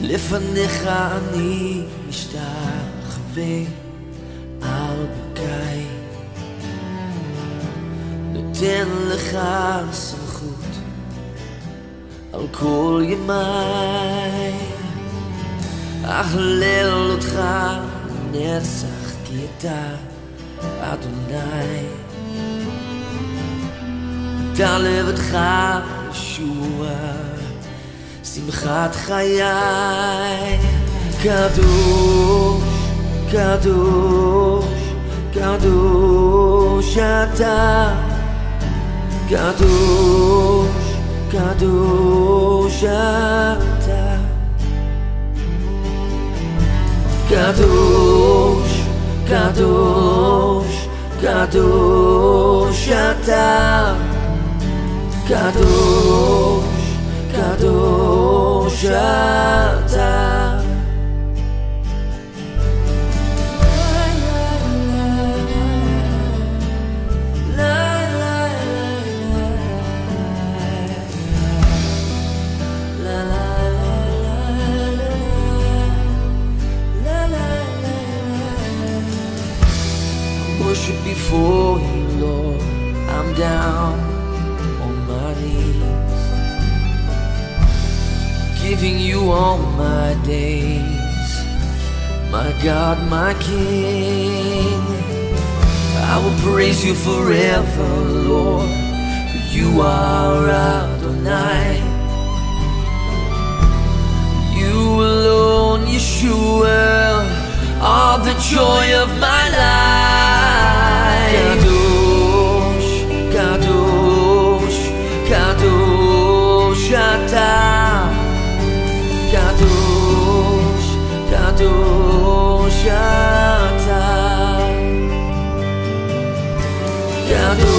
לפניך 0.00 0.86
אני 0.86 1.82
משתחווה 2.08 3.62
על 4.62 5.06
ברכיי 5.34 5.86
נותן 8.32 8.88
לך 9.08 9.38
סמכות 9.92 10.78
על 12.32 12.46
כל 12.52 13.02
ימיי 13.04 14.52
אהלל 16.04 17.10
אותך 17.10 17.40
נצח 18.32 19.14
כי 19.24 19.36
אתה 19.58 19.84
אדוני 20.80 21.86
דע 24.56 24.78
לבדך 24.78 25.38
ישוע 26.10 26.88
שמחת 28.38 28.94
חיי 28.94 29.40
קדוש, 31.22 32.62
קדוש, 33.32 34.64
קדוש 35.34 36.98
אתה 36.98 37.94
קדוש, 39.28 40.68
קדוש 41.30 42.84
אתה 42.84 44.14
קדוש, 47.28 48.80
קדוש, 49.28 50.88
קדוש 51.20 52.88
אתה 52.88 53.94
קדוש, 55.28 55.97
shut. 58.69 59.59
Worship 80.69 81.03
before 81.03 81.79
you, 81.79 82.03
Lord. 82.21 82.61
I'm 83.09 83.33
down 83.33 83.99
on 84.81 85.07
my 85.07 85.33
knees 85.41 86.18
giving 88.69 88.99
you 88.99 89.31
all 89.31 89.57
my 89.57 90.13
days, 90.23 91.31
my 92.31 92.49
God, 92.63 92.97
my 93.09 93.33
King. 93.47 94.79
I 96.13 96.15
will 96.23 96.37
praise 96.47 96.85
you 96.85 96.93
forever, 96.93 97.89
Lord, 98.29 98.69
for 99.31 99.43
you 99.57 99.81
are 99.81 100.47
Adonai. 100.49 101.81
You 104.59 104.77
alone, 105.13 105.81
Yeshua, 105.95 107.25
are 107.81 108.19
the 108.19 108.35
joy 108.53 108.85
of 109.01 109.09
my 109.19 109.38
Kadosh, 127.49 127.78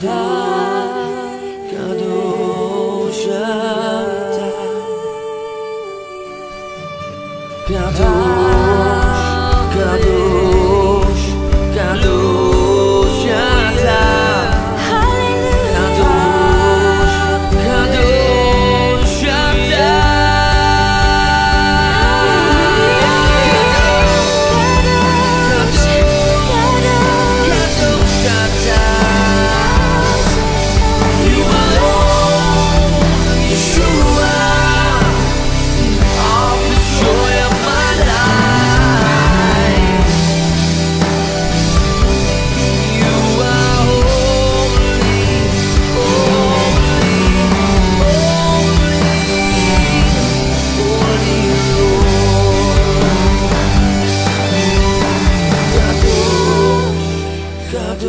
Kadosh, 0.00 0.99